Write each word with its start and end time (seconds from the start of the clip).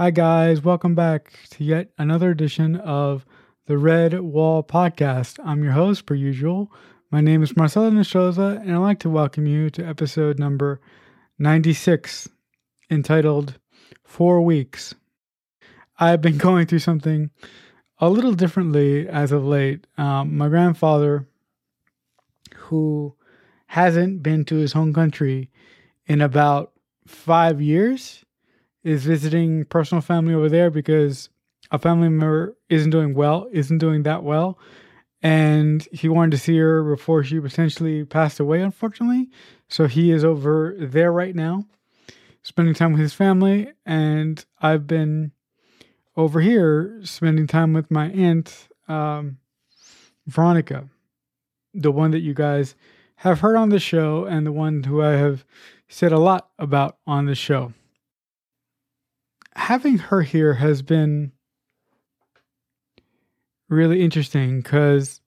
Hi, 0.00 0.12
guys. 0.12 0.62
Welcome 0.62 0.94
back 0.94 1.32
to 1.50 1.64
yet 1.64 1.90
another 1.98 2.30
edition 2.30 2.76
of 2.76 3.26
the 3.66 3.74
Redwall 3.74 4.64
Podcast. 4.64 5.40
I'm 5.44 5.64
your 5.64 5.72
host, 5.72 6.06
per 6.06 6.14
usual. 6.14 6.70
My 7.10 7.20
name 7.20 7.42
is 7.42 7.56
Marcelo 7.56 7.90
Nestroza, 7.90 8.60
and 8.60 8.70
I'd 8.70 8.76
like 8.76 9.00
to 9.00 9.10
welcome 9.10 9.44
you 9.44 9.70
to 9.70 9.84
episode 9.84 10.38
number 10.38 10.80
96, 11.40 12.28
entitled 12.88 13.58
Four 14.04 14.42
Weeks. 14.42 14.94
I've 15.98 16.20
been 16.20 16.38
going 16.48 16.68
through 16.68 16.78
something 16.78 17.30
a 17.98 18.08
little 18.08 18.34
differently 18.34 19.08
as 19.08 19.32
of 19.32 19.44
late. 19.44 19.88
Um, 19.96 20.36
my 20.38 20.46
grandfather, 20.46 21.26
who 22.54 23.16
hasn't 23.66 24.22
been 24.22 24.44
to 24.44 24.54
his 24.58 24.74
home 24.74 24.94
country 24.94 25.50
in 26.06 26.20
about 26.20 26.70
five 27.04 27.60
years, 27.60 28.24
is 28.84 29.04
visiting 29.04 29.64
personal 29.64 30.00
family 30.00 30.34
over 30.34 30.48
there 30.48 30.70
because 30.70 31.28
a 31.70 31.78
family 31.78 32.08
member 32.08 32.56
isn't 32.68 32.90
doing 32.90 33.14
well, 33.14 33.48
isn't 33.52 33.78
doing 33.78 34.02
that 34.04 34.22
well. 34.22 34.58
And 35.20 35.86
he 35.92 36.08
wanted 36.08 36.30
to 36.32 36.38
see 36.38 36.56
her 36.58 36.82
before 36.84 37.24
she 37.24 37.40
potentially 37.40 38.04
passed 38.04 38.38
away, 38.38 38.62
unfortunately. 38.62 39.30
So 39.68 39.86
he 39.86 40.12
is 40.12 40.24
over 40.24 40.76
there 40.78 41.12
right 41.12 41.34
now, 41.34 41.64
spending 42.42 42.74
time 42.74 42.92
with 42.92 43.00
his 43.00 43.14
family. 43.14 43.72
And 43.84 44.44
I've 44.60 44.86
been 44.86 45.32
over 46.16 46.40
here 46.40 47.00
spending 47.02 47.46
time 47.46 47.72
with 47.72 47.90
my 47.90 48.10
aunt, 48.10 48.68
um, 48.88 49.38
Veronica, 50.26 50.88
the 51.74 51.92
one 51.92 52.12
that 52.12 52.20
you 52.20 52.34
guys 52.34 52.74
have 53.16 53.40
heard 53.40 53.56
on 53.56 53.70
the 53.70 53.80
show 53.80 54.24
and 54.24 54.46
the 54.46 54.52
one 54.52 54.84
who 54.84 55.02
I 55.02 55.12
have 55.12 55.44
said 55.88 56.12
a 56.12 56.18
lot 56.18 56.50
about 56.58 56.98
on 57.06 57.26
the 57.26 57.34
show. 57.34 57.72
Having 59.58 59.98
her 59.98 60.22
here 60.22 60.54
has 60.54 60.80
been 60.80 61.32
really 63.68 64.00
interesting 64.00 64.62
because 64.62 65.20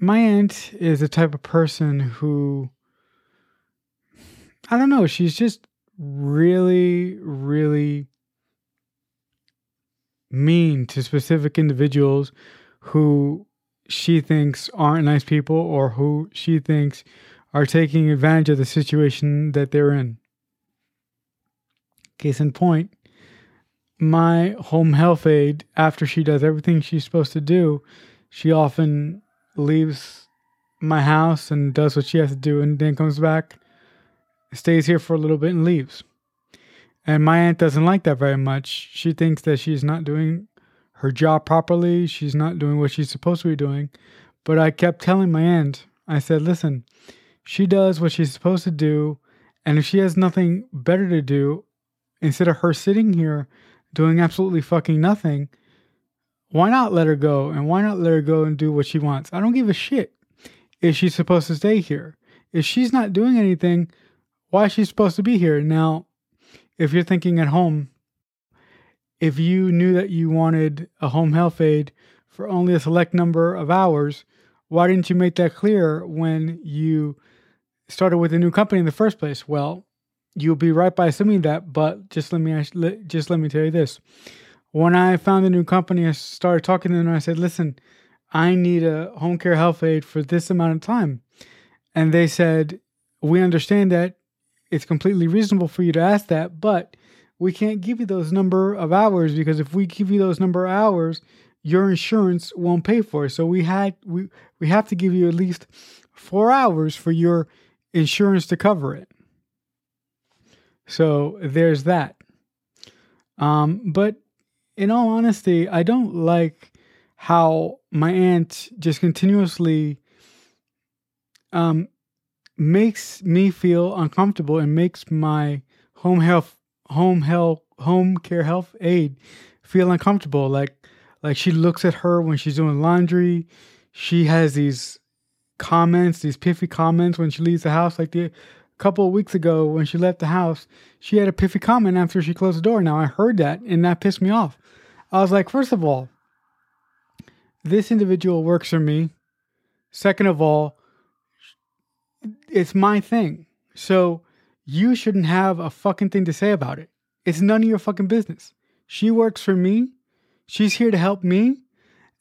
my 0.00 0.18
aunt 0.18 0.72
is 0.74 1.02
a 1.02 1.08
type 1.08 1.34
of 1.34 1.42
person 1.42 2.00
who 2.00 2.70
I 4.68 4.76
don't 4.76 4.90
know, 4.90 5.06
she's 5.06 5.36
just 5.36 5.68
really, 5.98 7.14
really 7.20 8.06
mean 10.30 10.86
to 10.86 11.02
specific 11.02 11.58
individuals 11.58 12.32
who 12.80 13.46
she 13.88 14.20
thinks 14.20 14.68
aren't 14.74 15.04
nice 15.04 15.24
people 15.24 15.56
or 15.56 15.90
who 15.90 16.28
she 16.32 16.58
thinks 16.58 17.04
are 17.54 17.66
taking 17.66 18.10
advantage 18.10 18.48
of 18.48 18.58
the 18.58 18.64
situation 18.64 19.52
that 19.52 19.70
they're 19.70 19.92
in. 19.92 20.18
Case 22.18 22.40
in 22.40 22.52
point, 22.52 22.92
my 24.00 24.54
home 24.60 24.92
health 24.92 25.26
aide, 25.26 25.64
after 25.76 26.06
she 26.06 26.22
does 26.22 26.44
everything 26.44 26.80
she's 26.80 27.04
supposed 27.04 27.32
to 27.32 27.40
do, 27.40 27.82
she 28.30 28.52
often 28.52 29.22
leaves 29.56 30.28
my 30.80 31.02
house 31.02 31.50
and 31.50 31.74
does 31.74 31.96
what 31.96 32.06
she 32.06 32.18
has 32.18 32.30
to 32.30 32.36
do 32.36 32.60
and 32.60 32.78
then 32.78 32.94
comes 32.94 33.18
back, 33.18 33.58
stays 34.52 34.86
here 34.86 34.98
for 34.98 35.14
a 35.14 35.18
little 35.18 35.38
bit 35.38 35.50
and 35.50 35.64
leaves. 35.64 36.04
And 37.06 37.24
my 37.24 37.38
aunt 37.38 37.58
doesn't 37.58 37.84
like 37.84 38.04
that 38.04 38.18
very 38.18 38.36
much. 38.36 38.90
She 38.92 39.12
thinks 39.12 39.42
that 39.42 39.58
she's 39.58 39.82
not 39.82 40.04
doing 40.04 40.46
her 40.94 41.10
job 41.10 41.46
properly. 41.46 42.06
She's 42.06 42.34
not 42.34 42.58
doing 42.58 42.78
what 42.78 42.90
she's 42.90 43.10
supposed 43.10 43.42
to 43.42 43.48
be 43.48 43.56
doing. 43.56 43.88
But 44.44 44.58
I 44.58 44.70
kept 44.70 45.02
telling 45.02 45.32
my 45.32 45.42
aunt, 45.42 45.86
I 46.06 46.18
said, 46.18 46.42
listen, 46.42 46.84
she 47.44 47.66
does 47.66 48.00
what 48.00 48.12
she's 48.12 48.32
supposed 48.32 48.64
to 48.64 48.70
do. 48.70 49.18
And 49.64 49.78
if 49.78 49.86
she 49.86 49.98
has 49.98 50.16
nothing 50.16 50.68
better 50.72 51.08
to 51.08 51.22
do, 51.22 51.64
instead 52.20 52.48
of 52.48 52.58
her 52.58 52.72
sitting 52.72 53.14
here 53.14 53.48
doing 53.92 54.20
absolutely 54.20 54.60
fucking 54.60 55.00
nothing, 55.00 55.48
why 56.50 56.70
not 56.70 56.92
let 56.92 57.06
her 57.06 57.16
go? 57.16 57.50
And 57.50 57.66
why 57.68 57.82
not 57.82 57.98
let 57.98 58.12
her 58.12 58.22
go 58.22 58.44
and 58.44 58.56
do 58.56 58.72
what 58.72 58.86
she 58.86 58.98
wants? 58.98 59.30
I 59.32 59.40
don't 59.40 59.54
give 59.54 59.68
a 59.68 59.74
shit 59.74 60.14
if 60.80 60.96
she's 60.96 61.14
supposed 61.14 61.46
to 61.48 61.56
stay 61.56 61.80
here. 61.80 62.16
If 62.52 62.64
she's 62.64 62.92
not 62.92 63.12
doing 63.12 63.36
anything, 63.38 63.90
why 64.50 64.66
is 64.66 64.72
she 64.72 64.84
supposed 64.84 65.16
to 65.16 65.22
be 65.22 65.38
here? 65.38 65.60
Now, 65.60 66.06
if 66.78 66.92
you're 66.92 67.04
thinking 67.04 67.38
at 67.38 67.48
home, 67.48 67.90
if 69.20 69.38
you 69.38 69.72
knew 69.72 69.92
that 69.94 70.10
you 70.10 70.30
wanted 70.30 70.88
a 71.00 71.08
home 71.08 71.32
health 71.32 71.60
aide 71.60 71.92
for 72.28 72.48
only 72.48 72.72
a 72.72 72.80
select 72.80 73.12
number 73.12 73.54
of 73.54 73.70
hours, 73.70 74.24
why 74.68 74.86
didn't 74.86 75.10
you 75.10 75.16
make 75.16 75.34
that 75.36 75.54
clear 75.54 76.06
when 76.06 76.60
you 76.62 77.16
started 77.88 78.18
with 78.18 78.32
a 78.32 78.38
new 78.38 78.50
company 78.50 78.78
in 78.78 78.86
the 78.86 78.92
first 78.92 79.18
place? 79.18 79.48
Well, 79.48 79.86
you'll 80.34 80.56
be 80.56 80.72
right 80.72 80.94
by 80.94 81.06
assuming 81.06 81.42
that, 81.42 81.72
but 81.72 82.08
just 82.10 82.32
let 82.32 82.40
me 82.40 82.52
just 83.06 83.30
let 83.30 83.40
me 83.40 83.48
tell 83.48 83.64
you 83.64 83.70
this. 83.70 84.00
When 84.72 84.94
I 84.94 85.16
found 85.16 85.46
a 85.46 85.50
new 85.50 85.64
company, 85.64 86.06
I 86.06 86.12
started 86.12 86.64
talking 86.64 86.92
to 86.92 86.98
them 86.98 87.06
and 87.06 87.16
I 87.16 87.20
said, 87.20 87.38
"Listen, 87.38 87.76
I 88.32 88.54
need 88.54 88.84
a 88.84 89.10
home 89.16 89.38
care 89.38 89.56
health 89.56 89.82
aide 89.82 90.04
for 90.04 90.22
this 90.22 90.50
amount 90.50 90.74
of 90.74 90.80
time." 90.80 91.22
And 91.94 92.12
they 92.12 92.26
said, 92.26 92.80
"We 93.22 93.40
understand 93.40 93.90
that 93.92 94.18
it's 94.70 94.84
completely 94.84 95.26
reasonable 95.26 95.68
for 95.68 95.82
you 95.82 95.92
to 95.92 96.00
ask 96.00 96.26
that, 96.28 96.60
but 96.60 96.96
we 97.38 97.52
can't 97.52 97.80
give 97.80 98.00
you 98.00 98.06
those 98.06 98.32
number 98.32 98.74
of 98.74 98.92
hours 98.92 99.34
because 99.34 99.60
if 99.60 99.74
we 99.74 99.86
give 99.86 100.10
you 100.10 100.18
those 100.18 100.40
number 100.40 100.66
of 100.66 100.72
hours, 100.72 101.22
your 101.62 101.90
insurance 101.90 102.52
won't 102.54 102.84
pay 102.84 103.00
for 103.00 103.24
it. 103.24 103.30
So 103.30 103.46
we 103.46 103.64
had 103.64 103.94
we 104.04 104.28
we 104.60 104.68
have 104.68 104.88
to 104.88 104.94
give 104.94 105.14
you 105.14 105.28
at 105.28 105.34
least 105.34 105.66
4 106.12 106.52
hours 106.52 106.94
for 106.96 107.10
your 107.12 107.48
insurance 107.94 108.46
to 108.48 108.56
cover 108.56 108.94
it." 108.94 109.07
So 110.88 111.38
there's 111.40 111.84
that. 111.84 112.16
Um, 113.38 113.92
but 113.92 114.16
in 114.76 114.90
all 114.90 115.10
honesty, 115.10 115.68
I 115.68 115.84
don't 115.84 116.14
like 116.14 116.72
how 117.14 117.78
my 117.90 118.10
aunt 118.10 118.70
just 118.78 119.00
continuously 119.00 119.98
um, 121.52 121.88
makes 122.56 123.22
me 123.22 123.50
feel 123.50 123.96
uncomfortable 123.96 124.58
and 124.58 124.74
makes 124.74 125.10
my 125.10 125.62
home 125.94 126.20
health 126.20 126.56
home 126.86 127.22
health 127.22 127.60
home 127.78 128.16
care 128.16 128.42
health 128.42 128.74
aide 128.80 129.16
feel 129.62 129.90
uncomfortable 129.90 130.48
like 130.48 130.74
like 131.22 131.36
she 131.36 131.50
looks 131.50 131.84
at 131.84 131.92
her 131.92 132.22
when 132.22 132.36
she's 132.36 132.56
doing 132.56 132.80
laundry 132.80 133.46
she 133.92 134.24
has 134.24 134.54
these 134.54 134.98
comments 135.58 136.20
these 136.20 136.36
piffy 136.36 136.70
comments 136.70 137.18
when 137.18 137.30
she 137.30 137.42
leaves 137.42 137.64
the 137.64 137.70
house 137.70 137.98
like 137.98 138.12
the 138.12 138.30
couple 138.78 139.06
of 139.06 139.12
weeks 139.12 139.34
ago 139.34 139.66
when 139.66 139.84
she 139.84 139.98
left 139.98 140.20
the 140.20 140.26
house, 140.26 140.66
she 141.00 141.18
had 141.18 141.28
a 141.28 141.32
piffy 141.32 141.60
comment 141.60 141.96
after 141.96 142.22
she 142.22 142.34
closed 142.34 142.58
the 142.58 142.62
door. 142.62 142.80
Now 142.82 142.96
I 142.96 143.06
heard 143.06 143.36
that 143.38 143.60
and 143.60 143.84
that 143.84 144.00
pissed 144.00 144.22
me 144.22 144.30
off. 144.30 144.56
I 145.10 145.20
was 145.20 145.32
like, 145.32 145.48
first 145.48 145.72
of 145.72 145.84
all, 145.84 146.08
this 147.64 147.90
individual 147.90 148.44
works 148.44 148.70
for 148.70 148.80
me. 148.80 149.10
Second 149.90 150.26
of 150.26 150.40
all, 150.40 150.78
it's 152.48 152.74
my 152.74 153.00
thing. 153.00 153.46
So 153.74 154.22
you 154.64 154.94
shouldn't 154.94 155.26
have 155.26 155.58
a 155.58 155.70
fucking 155.70 156.10
thing 156.10 156.24
to 156.26 156.32
say 156.32 156.52
about 156.52 156.78
it. 156.78 156.90
It's 157.24 157.40
none 157.40 157.62
of 157.62 157.68
your 157.68 157.78
fucking 157.78 158.06
business. 158.06 158.52
She 158.86 159.10
works 159.10 159.42
for 159.42 159.54
me. 159.54 159.92
She's 160.46 160.74
here 160.74 160.90
to 160.90 160.98
help 160.98 161.24
me. 161.24 161.58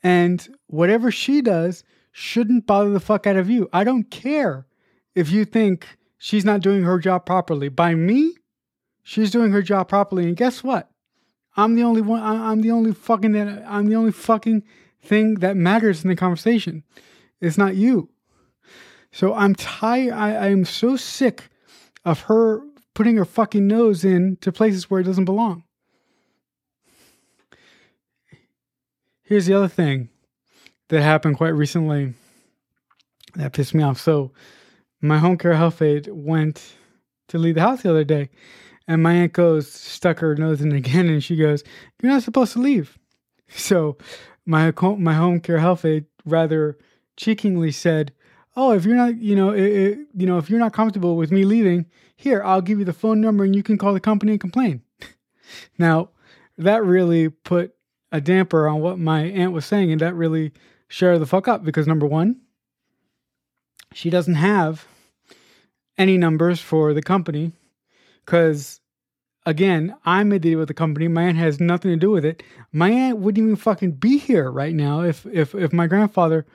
And 0.04 0.48
whatever 0.68 1.12
she 1.12 1.42
does 1.42 1.84
shouldn't 2.12 2.68
bother 2.68 2.90
the 2.90 3.00
fuck 3.00 3.28
out 3.28 3.36
of 3.36 3.50
you. 3.50 3.70
I 3.74 3.84
don't 3.84 4.10
care 4.10 4.66
if 5.16 5.32
you 5.32 5.46
think 5.46 5.97
she's 6.18 6.46
not 6.46 6.62
doing 6.62 6.84
her 6.84 7.00
job 7.00 7.26
properly. 7.26 7.70
By 7.70 7.96
me, 7.96 8.36
she's 9.04 9.32
doing 9.32 9.52
her 9.52 9.62
job 9.62 9.90
properly. 9.90 10.28
And 10.28 10.38
guess 10.38 10.64
what? 10.64 10.90
I'm 11.56 11.76
the 11.76 11.84
only 11.84 12.02
one. 12.02 12.22
I'm 12.22 12.62
the 12.62 12.72
only 12.72 12.94
fucking. 12.94 13.36
I'm 13.36 13.88
the 13.88 13.96
only 13.96 14.12
fucking 14.12 14.64
thing 15.02 15.36
that 15.36 15.58
matters 15.58 16.04
in 16.04 16.10
the 16.10 16.16
conversation. 16.16 16.84
It's 17.42 17.58
not 17.58 17.76
you. 17.76 18.10
So 19.12 19.34
I'm 19.34 19.56
tired. 19.56 20.14
I, 20.14 20.34
I 20.34 20.48
am 20.48 20.66
so 20.66 20.96
sick 20.96 21.50
of 22.06 22.22
her 22.22 22.62
putting 22.94 23.16
her 23.16 23.26
fucking 23.26 23.66
nose 23.68 24.04
in 24.04 24.38
to 24.38 24.52
places 24.52 24.90
where 24.90 25.02
it 25.02 25.06
doesn't 25.06 25.26
belong. 25.26 25.64
Here's 29.24 29.46
the 29.46 29.54
other 29.54 29.68
thing 29.68 30.10
that 30.90 31.02
happened 31.02 31.38
quite 31.38 31.50
recently 31.50 32.14
that 33.36 33.54
pissed 33.54 33.74
me 33.74 33.84
off. 33.84 34.00
So 34.00 34.32
my 35.02 35.18
home 35.18 35.38
care 35.38 35.54
health 35.54 35.82
aide 35.82 36.08
went 36.12 36.74
to 37.28 37.38
leave 37.38 37.56
the 37.56 37.62
house 37.62 37.84
the 37.84 37.90
other 37.90 38.04
day, 38.04 38.30
and 38.88 39.04
my 39.04 39.14
aunt 39.14 39.34
goes, 39.34 39.72
stuck 39.72 40.20
her 40.20 40.36
nose 40.36 40.62
in 40.62 40.72
again, 40.74 41.08
and 41.08 41.24
she 41.24 41.36
goes, 41.36 41.64
"You're 42.02 42.12
not 42.12 42.24
supposed 42.24 42.54
to 42.54 42.60
leave." 42.60 42.98
So 43.50 43.98
my 44.46 44.74
my 44.98 45.14
home 45.14 45.40
care 45.40 45.60
health 45.60 45.86
aide 45.86 46.04
rather 46.26 46.78
cheekingly 47.16 47.74
said, 47.74 48.12
"Oh, 48.58 48.74
if 48.74 48.84
you're 48.84 48.98
not, 48.98 49.18
you 49.18 49.38
know, 49.38 49.52
it, 49.52 49.64
it, 49.64 50.00
you 50.18 50.26
know, 50.26 50.38
if 50.38 50.50
you're 50.50 50.60
not 50.60 50.74
comfortable 50.74 51.16
with 51.16 51.32
me 51.32 51.46
leaving, 51.46 51.86
here 52.18 52.44
I'll 52.44 52.62
give 52.62 52.80
you 52.80 52.84
the 52.84 52.92
phone 52.92 53.22
number, 53.22 53.46
and 53.46 53.56
you 53.56 53.64
can 53.64 53.78
call 53.78 53.94
the 53.94 54.02
company 54.02 54.34
and 54.34 54.42
complain." 54.42 54.82
now, 55.78 56.10
that 56.58 56.84
really 56.84 57.30
put 57.30 57.74
a 58.12 58.20
damper 58.20 58.68
on 58.68 58.82
what 58.82 59.00
my 59.00 59.22
aunt 59.24 59.54
was 59.54 59.66
saying, 59.66 59.92
and 59.92 60.02
that 60.02 60.16
really 60.16 60.52
shut 60.90 61.20
the 61.20 61.26
fuck 61.26 61.48
up 61.48 61.64
because 61.64 61.88
number 61.88 62.06
one, 62.06 62.42
she 63.94 64.10
doesn't 64.10 64.36
have 64.36 64.86
any 65.98 66.18
numbers 66.18 66.60
for 66.60 66.94
the 66.94 67.02
company 67.02 67.54
because 68.26 68.80
again, 69.48 69.96
I'm 70.06 70.32
a 70.34 70.40
deal 70.40 70.60
with 70.60 70.68
the 70.68 70.74
company. 70.74 71.08
My 71.08 71.24
aunt 71.24 71.38
has 71.38 71.60
nothing 71.60 71.92
to 71.92 71.98
do 71.98 72.12
with 72.12 72.26
it. 72.26 72.44
My 72.72 72.92
aunt 72.92 73.18
wouldn't 73.18 73.44
even 73.44 73.56
fucking 73.56 73.94
be 73.94 74.18
here 74.18 74.52
right 74.52 74.76
now 74.76 75.02
if 75.02 75.26
if 75.26 75.56
if 75.56 75.74
my 75.74 75.88
grandfather 75.88 76.46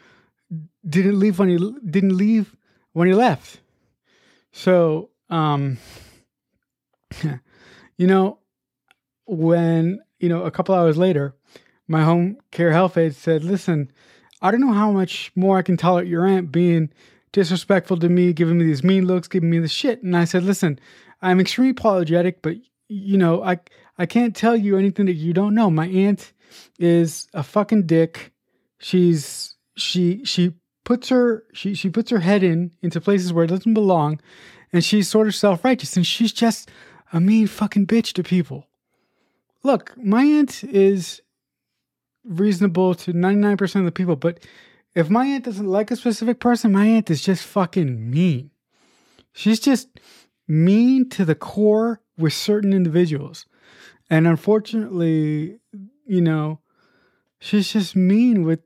didn't 0.87 1.19
leave 1.19 1.38
when 1.38 1.49
he 1.49 1.56
didn't 1.90 2.17
leave 2.17 2.55
when 2.93 3.08
he 3.08 3.14
left. 3.14 3.61
So, 4.52 5.11
um, 5.31 5.78
you 7.96 8.06
know, 8.06 8.38
when 9.26 10.00
you 10.20 10.28
know 10.28 10.44
a 10.44 10.50
couple 10.50 10.75
hours 10.75 10.99
later, 10.99 11.35
my 11.88 12.02
home 12.05 12.37
care 12.50 12.73
health 12.73 12.99
aide 12.99 13.14
said, 13.14 13.43
"Listen, 13.43 13.90
I 14.43 14.50
don't 14.50 14.61
know 14.61 14.75
how 14.75 14.93
much 14.93 15.32
more 15.35 15.56
I 15.56 15.62
can 15.62 15.78
tolerate 15.78 16.08
your 16.08 16.26
aunt 16.26 16.52
being 16.52 16.90
disrespectful 17.32 17.99
to 17.99 18.08
me, 18.08 18.32
giving 18.32 18.58
me 18.58 18.64
these 18.64 18.84
mean 18.84 19.06
looks, 19.06 19.29
giving 19.29 19.50
me 19.50 19.58
the 19.58 19.69
shit." 19.69 20.02
And 20.02 20.17
I 20.17 20.25
said, 20.25 20.44
"Listen, 20.44 20.79
I'm 21.20 21.40
extremely 21.40 21.70
apologetic, 21.70 22.43
but 22.43 22.56
you 22.88 23.17
know, 23.17 23.43
I 23.43 23.58
I 23.99 24.06
can't 24.06 24.37
tell 24.37 24.56
you 24.56 24.76
anything 24.76 25.06
that 25.06 25.14
you 25.14 25.32
don't 25.32 25.55
know. 25.55 25.70
My 25.70 25.87
aunt 25.88 26.32
is 26.79 27.29
a 27.32 27.43
fucking 27.43 27.87
dick. 27.87 28.32
She's 28.79 29.56
she 29.76 30.25
she 30.25 30.55
puts 30.84 31.08
her 31.08 31.44
she 31.52 31.75
she 31.75 31.88
puts 31.88 32.11
her 32.11 32.19
head 32.19 32.43
in 32.43 32.73
into 32.82 33.00
places 33.00 33.32
where 33.32 33.44
it 33.44 33.49
doesn't 33.49 33.75
belong, 33.75 34.20
and 34.73 34.85
she's 34.85 35.08
sort 35.08 35.28
of 35.28 35.35
self 35.35 35.64
righteous, 35.64 35.96
and 35.96 36.06
she's 36.06 36.32
just 36.32 36.70
a 37.12 37.20
mean 37.20 37.46
fucking 37.46 37.87
bitch 37.87 38.12
to 38.14 38.23
people. 38.23 38.67
Look, 39.62 39.96
my 39.96 40.25
aunt 40.25 40.64
is 40.64 41.20
reasonable 42.25 42.94
to 42.94 43.12
99% 43.12 43.76
of 43.76 43.85
the 43.85 43.93
people, 43.93 44.17
but 44.17 44.44
if 44.94 45.08
my 45.08 45.26
aunt 45.26 45.44
doesn't 45.44 45.66
like 45.66 45.90
a 45.90 45.96
specific 45.96 46.40
person, 46.40 46.72
my 46.72 46.86
aunt 46.86 47.10
is 47.10 47.22
just 47.22 47.44
fucking 47.44 48.10
mean. 48.10 48.50
She's 49.32 49.60
just 49.60 49.88
mean 50.46 51.08
to 51.10 51.24
the 51.24 51.34
core 51.34 52.00
with 52.18 52.32
certain 52.32 52.72
individuals. 52.72 53.46
And 54.10 54.26
unfortunately, 54.26 55.58
you 56.06 56.20
know, 56.20 56.60
she's 57.38 57.72
just 57.72 57.96
mean 57.96 58.42
with 58.44 58.60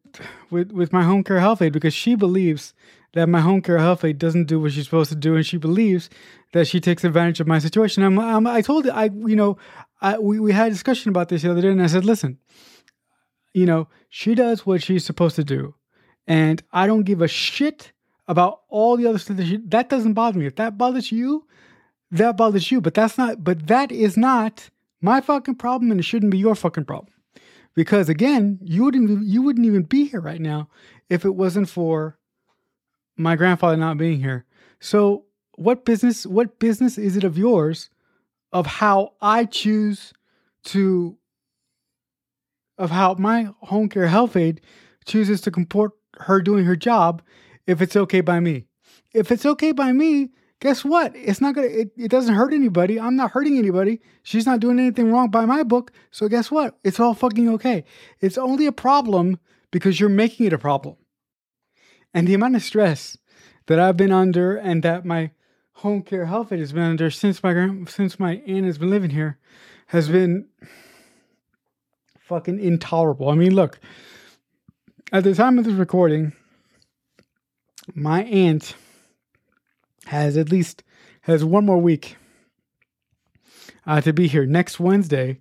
with 0.50 0.72
with 0.72 0.92
my 0.92 1.04
home 1.04 1.22
care 1.22 1.40
health 1.40 1.62
aide 1.62 1.72
because 1.72 1.94
she 1.94 2.14
believes 2.14 2.74
that 3.14 3.28
my 3.28 3.40
home 3.40 3.62
care 3.62 3.78
health 3.78 4.04
aide 4.04 4.18
doesn't 4.18 4.46
do 4.46 4.60
what 4.60 4.72
she's 4.72 4.84
supposed 4.84 5.10
to 5.10 5.16
do, 5.16 5.36
and 5.36 5.46
she 5.46 5.56
believes 5.56 6.10
that 6.52 6.66
she 6.66 6.80
takes 6.80 7.04
advantage 7.04 7.40
of 7.40 7.46
my 7.46 7.58
situation. 7.58 8.02
I'm, 8.02 8.18
I'm 8.18 8.46
i 8.46 8.60
told 8.60 8.88
I 8.88 9.04
you 9.04 9.36
know 9.36 9.56
I, 10.00 10.18
we 10.18 10.40
we 10.40 10.52
had 10.52 10.68
a 10.68 10.70
discussion 10.70 11.10
about 11.10 11.28
this 11.28 11.42
the 11.42 11.50
other 11.50 11.62
day, 11.62 11.68
and 11.68 11.82
I 11.82 11.86
said, 11.86 12.04
listen, 12.04 12.38
you 13.54 13.66
know, 13.66 13.88
she 14.08 14.34
does 14.34 14.66
what 14.66 14.82
she's 14.82 15.04
supposed 15.04 15.36
to 15.36 15.44
do, 15.44 15.74
and 16.26 16.62
I 16.72 16.86
don't 16.86 17.04
give 17.04 17.22
a 17.22 17.28
shit 17.28 17.92
about 18.28 18.62
all 18.68 18.96
the 18.96 19.06
other 19.06 19.18
stuff 19.18 19.36
that 19.36 19.46
she, 19.46 19.58
that 19.66 19.88
doesn't 19.88 20.14
bother 20.14 20.38
me. 20.38 20.46
If 20.46 20.56
that 20.56 20.76
bothers 20.76 21.12
you, 21.12 21.46
that 22.10 22.36
bothers 22.36 22.70
you, 22.70 22.80
but 22.80 22.94
that's 22.94 23.16
not, 23.16 23.44
but 23.44 23.66
that 23.68 23.92
is 23.92 24.16
not 24.16 24.70
my 25.00 25.20
fucking 25.20 25.56
problem 25.56 25.90
and 25.90 26.00
it 26.00 26.04
shouldn't 26.04 26.32
be 26.32 26.38
your 26.38 26.54
fucking 26.54 26.84
problem. 26.84 27.12
Because 27.74 28.08
again, 28.08 28.58
you 28.62 28.84
wouldn't, 28.84 29.26
you 29.26 29.42
wouldn't 29.42 29.66
even 29.66 29.82
be 29.82 30.06
here 30.06 30.20
right 30.20 30.40
now 30.40 30.68
if 31.08 31.24
it 31.24 31.34
wasn't 31.34 31.68
for 31.68 32.18
my 33.16 33.36
grandfather 33.36 33.76
not 33.76 33.98
being 33.98 34.20
here. 34.20 34.44
So 34.80 35.24
what 35.56 35.84
business, 35.84 36.26
what 36.26 36.58
business 36.58 36.98
is 36.98 37.16
it 37.16 37.24
of 37.24 37.38
yours 37.38 37.90
of 38.52 38.66
how 38.66 39.12
I 39.20 39.44
choose 39.44 40.12
to, 40.64 41.16
of 42.78 42.90
how 42.90 43.14
my 43.14 43.50
home 43.60 43.88
care 43.88 44.08
health 44.08 44.36
aide 44.36 44.60
chooses 45.04 45.40
to 45.42 45.50
comport 45.50 45.92
her 46.20 46.40
doing 46.40 46.64
her 46.64 46.76
job 46.76 47.22
if 47.66 47.80
it's 47.80 47.96
okay 47.96 48.20
by 48.20 48.40
me? 48.40 48.66
If 49.12 49.30
it's 49.32 49.46
okay 49.46 49.72
by 49.72 49.92
me, 49.92 50.30
guess 50.60 50.84
what? 50.84 51.14
It's 51.14 51.40
not 51.40 51.54
gonna. 51.54 51.68
It, 51.68 51.92
it 51.96 52.10
doesn't 52.10 52.34
hurt 52.34 52.52
anybody. 52.52 53.00
I'm 53.00 53.16
not 53.16 53.30
hurting 53.32 53.58
anybody. 53.58 54.00
She's 54.22 54.46
not 54.46 54.60
doing 54.60 54.78
anything 54.78 55.10
wrong 55.10 55.30
by 55.30 55.46
my 55.46 55.62
book. 55.62 55.92
So 56.10 56.28
guess 56.28 56.50
what? 56.50 56.78
It's 56.84 57.00
all 57.00 57.14
fucking 57.14 57.48
okay. 57.50 57.84
It's 58.20 58.38
only 58.38 58.66
a 58.66 58.72
problem 58.72 59.38
because 59.70 60.00
you're 60.00 60.08
making 60.08 60.46
it 60.46 60.52
a 60.52 60.58
problem. 60.58 60.96
And 62.14 62.26
the 62.26 62.34
amount 62.34 62.56
of 62.56 62.62
stress 62.62 63.18
that 63.66 63.78
I've 63.78 63.96
been 63.96 64.12
under, 64.12 64.56
and 64.56 64.82
that 64.82 65.04
my 65.04 65.30
home 65.72 66.02
care 66.02 66.26
health 66.26 66.52
aide 66.52 66.60
has 66.60 66.72
been 66.72 66.82
under 66.82 67.10
since 67.10 67.42
my 67.42 67.52
grand, 67.52 67.88
since 67.88 68.18
my 68.18 68.42
aunt 68.46 68.66
has 68.66 68.78
been 68.78 68.90
living 68.90 69.10
here, 69.10 69.38
has 69.88 70.08
been 70.08 70.46
fucking 72.20 72.58
intolerable. 72.58 73.28
I 73.28 73.34
mean, 73.34 73.54
look. 73.54 73.78
At 75.12 75.22
the 75.22 75.36
time 75.36 75.56
of 75.56 75.64
this 75.64 75.74
recording, 75.74 76.32
my 77.94 78.24
aunt 78.24 78.74
has 80.06 80.36
at 80.36 80.50
least 80.50 80.82
has 81.20 81.44
one 81.44 81.64
more 81.64 81.78
week 81.78 82.16
uh, 83.86 84.00
to 84.00 84.12
be 84.12 84.26
here. 84.26 84.46
Next 84.46 84.80
Wednesday, 84.80 85.38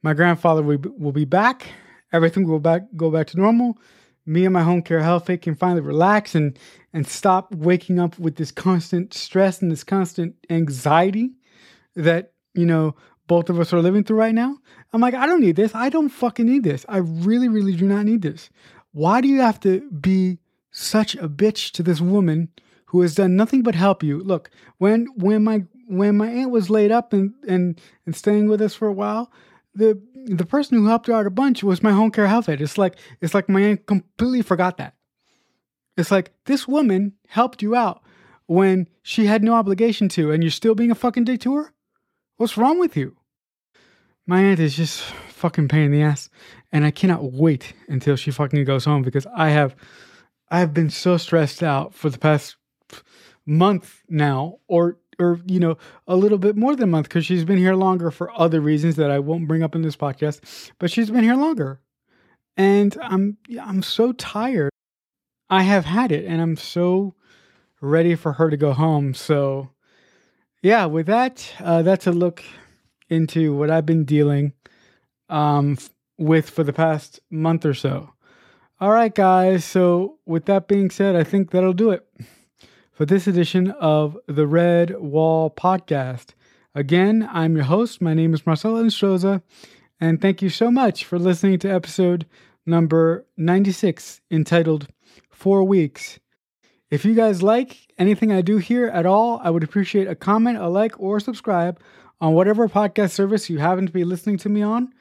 my 0.00 0.14
grandfather 0.14 0.62
will 0.62 0.78
be, 0.78 0.88
will 0.90 1.10
be 1.10 1.24
back. 1.24 1.66
Everything 2.12 2.46
will 2.46 2.60
back 2.60 2.82
go 2.94 3.10
back 3.10 3.26
to 3.28 3.36
normal. 3.36 3.78
Me 4.26 4.44
and 4.44 4.54
my 4.54 4.62
home 4.62 4.80
care 4.80 5.00
health 5.00 5.28
can 5.42 5.56
finally 5.56 5.80
relax 5.80 6.36
and 6.36 6.56
and 6.92 7.04
stop 7.04 7.52
waking 7.52 7.98
up 7.98 8.16
with 8.16 8.36
this 8.36 8.52
constant 8.52 9.12
stress 9.12 9.60
and 9.60 9.72
this 9.72 9.82
constant 9.82 10.36
anxiety 10.50 11.32
that 11.96 12.32
you 12.54 12.64
know 12.64 12.94
both 13.26 13.50
of 13.50 13.58
us 13.58 13.72
are 13.72 13.82
living 13.82 14.04
through 14.04 14.18
right 14.18 14.34
now. 14.34 14.56
I'm 14.92 15.00
like, 15.00 15.14
I 15.14 15.26
don't 15.26 15.40
need 15.40 15.56
this. 15.56 15.74
I 15.74 15.88
don't 15.88 16.10
fucking 16.10 16.46
need 16.46 16.62
this. 16.62 16.84
I 16.88 16.98
really, 16.98 17.48
really 17.48 17.74
do 17.74 17.86
not 17.86 18.04
need 18.04 18.22
this. 18.22 18.50
Why 18.92 19.20
do 19.20 19.28
you 19.28 19.40
have 19.40 19.60
to 19.60 19.88
be 19.90 20.38
such 20.70 21.14
a 21.16 21.28
bitch 21.28 21.72
to 21.72 21.82
this 21.82 22.00
woman 22.00 22.48
who 22.90 23.02
has 23.02 23.14
done 23.14 23.36
nothing 23.36 23.62
but 23.62 23.76
help 23.76 24.02
you. 24.02 24.18
Look, 24.18 24.50
when 24.78 25.06
when 25.14 25.44
my 25.44 25.64
when 25.86 26.16
my 26.16 26.28
aunt 26.28 26.50
was 26.50 26.70
laid 26.70 26.90
up 26.90 27.12
and 27.12 27.34
and 27.46 27.80
and 28.04 28.16
staying 28.16 28.48
with 28.48 28.60
us 28.60 28.74
for 28.74 28.88
a 28.88 28.92
while, 28.92 29.30
the 29.74 30.00
the 30.26 30.44
person 30.44 30.76
who 30.76 30.86
helped 30.86 31.06
her 31.06 31.12
out 31.12 31.26
a 31.26 31.30
bunch 31.30 31.62
was 31.62 31.84
my 31.84 31.92
home 31.92 32.10
care 32.10 32.26
health 32.26 32.48
aide. 32.48 32.60
It's 32.60 32.78
like 32.78 32.96
it's 33.20 33.32
like 33.32 33.48
my 33.48 33.60
aunt 33.60 33.86
completely 33.86 34.42
forgot 34.42 34.76
that. 34.78 34.94
It's 35.96 36.10
like 36.10 36.32
this 36.46 36.66
woman 36.66 37.12
helped 37.28 37.62
you 37.62 37.76
out 37.76 38.02
when 38.46 38.88
she 39.02 39.26
had 39.26 39.44
no 39.44 39.54
obligation 39.54 40.08
to, 40.08 40.32
and 40.32 40.42
you're 40.42 40.50
still 40.50 40.74
being 40.74 40.90
a 40.90 40.96
fucking 40.96 41.26
her. 41.26 41.72
What's 42.38 42.56
wrong 42.56 42.80
with 42.80 42.96
you? 42.96 43.16
My 44.26 44.40
aunt 44.40 44.58
is 44.58 44.74
just 44.74 45.04
fucking 45.40 45.68
pain 45.68 45.84
in 45.84 45.92
the 45.92 46.02
ass, 46.02 46.28
and 46.70 46.84
I 46.84 46.90
cannot 46.90 47.32
wait 47.32 47.72
until 47.88 48.14
she 48.14 48.30
fucking 48.30 48.64
goes 48.64 48.84
home 48.84 49.02
because 49.02 49.26
I 49.34 49.48
have 49.50 49.74
I 50.50 50.60
have 50.60 50.74
been 50.74 50.90
so 50.90 51.16
stressed 51.16 51.62
out 51.62 51.94
for 51.94 52.10
the 52.10 52.18
past 52.18 52.56
month 53.46 54.02
now, 54.08 54.58
or 54.68 54.98
or 55.18 55.40
you 55.46 55.58
know 55.58 55.78
a 56.06 56.16
little 56.16 56.38
bit 56.38 56.56
more 56.56 56.76
than 56.76 56.84
a 56.88 56.92
month 56.92 57.08
because 57.08 57.26
she's 57.26 57.44
been 57.44 57.58
here 57.58 57.74
longer 57.74 58.10
for 58.10 58.30
other 58.38 58.60
reasons 58.60 58.96
that 58.96 59.10
I 59.10 59.18
won't 59.18 59.48
bring 59.48 59.62
up 59.62 59.74
in 59.74 59.82
this 59.82 59.96
podcast. 59.96 60.70
But 60.78 60.90
she's 60.90 61.10
been 61.10 61.24
here 61.24 61.36
longer, 61.36 61.80
and 62.56 62.96
I'm 63.02 63.38
I'm 63.60 63.82
so 63.82 64.12
tired. 64.12 64.70
I 65.48 65.62
have 65.62 65.86
had 65.86 66.12
it, 66.12 66.26
and 66.26 66.40
I'm 66.40 66.56
so 66.56 67.14
ready 67.80 68.14
for 68.14 68.34
her 68.34 68.50
to 68.50 68.56
go 68.56 68.72
home. 68.72 69.14
So, 69.14 69.70
yeah, 70.62 70.84
with 70.84 71.06
that, 71.06 71.52
uh, 71.58 71.82
that's 71.82 72.06
a 72.06 72.12
look 72.12 72.44
into 73.08 73.54
what 73.54 73.70
I've 73.70 73.86
been 73.86 74.04
dealing 74.04 74.52
um, 75.30 75.78
with 76.18 76.50
for 76.50 76.64
the 76.64 76.72
past 76.72 77.20
month 77.30 77.64
or 77.64 77.74
so. 77.74 78.10
All 78.80 78.90
right, 78.90 79.14
guys. 79.14 79.64
So, 79.64 80.18
with 80.26 80.46
that 80.46 80.68
being 80.68 80.90
said, 80.90 81.16
I 81.16 81.24
think 81.24 81.50
that'll 81.50 81.72
do 81.72 81.90
it 81.90 82.06
for 82.92 83.06
this 83.06 83.26
edition 83.26 83.70
of 83.72 84.18
the 84.26 84.46
Redwall 84.46 85.54
Podcast. 85.54 86.34
Again, 86.74 87.28
I'm 87.32 87.56
your 87.56 87.64
host. 87.64 88.00
My 88.00 88.14
name 88.14 88.34
is 88.34 88.46
Marcelo 88.46 88.82
Instroza, 88.82 89.42
and 90.00 90.20
thank 90.20 90.42
you 90.42 90.48
so 90.48 90.70
much 90.70 91.04
for 91.04 91.18
listening 91.18 91.58
to 91.60 91.68
episode 91.68 92.26
number 92.66 93.26
96 93.36 94.20
entitled 94.30 94.88
Four 95.30 95.64
Weeks. 95.64 96.18
If 96.90 97.04
you 97.04 97.14
guys 97.14 97.42
like 97.42 97.92
anything 97.98 98.32
I 98.32 98.42
do 98.42 98.58
here 98.58 98.88
at 98.88 99.06
all, 99.06 99.40
I 99.44 99.50
would 99.50 99.62
appreciate 99.62 100.08
a 100.08 100.14
comment, 100.14 100.58
a 100.58 100.68
like, 100.68 100.98
or 100.98 101.20
subscribe 101.20 101.80
on 102.20 102.34
whatever 102.34 102.68
podcast 102.68 103.12
service 103.12 103.48
you 103.48 103.58
happen 103.58 103.86
to 103.86 103.92
be 103.92 104.04
listening 104.04 104.38
to 104.38 104.48
me 104.48 104.62
on 104.62 104.92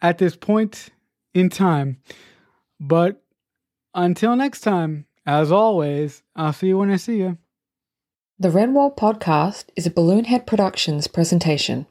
at 0.00 0.18
this 0.18 0.36
point 0.36 0.90
in 1.34 1.48
time. 1.48 1.98
But 2.80 3.22
until 3.94 4.36
next 4.36 4.60
time, 4.60 5.06
as 5.26 5.52
always, 5.52 6.22
I'll 6.36 6.52
see 6.52 6.68
you 6.68 6.78
when 6.78 6.90
I 6.90 6.96
see 6.96 7.18
you. 7.18 7.38
The 8.38 8.50
Redwall 8.50 8.96
podcast 8.96 9.64
is 9.76 9.86
a 9.86 9.90
Balloonhead 9.90 10.46
Productions 10.46 11.08
presentation. 11.08 11.86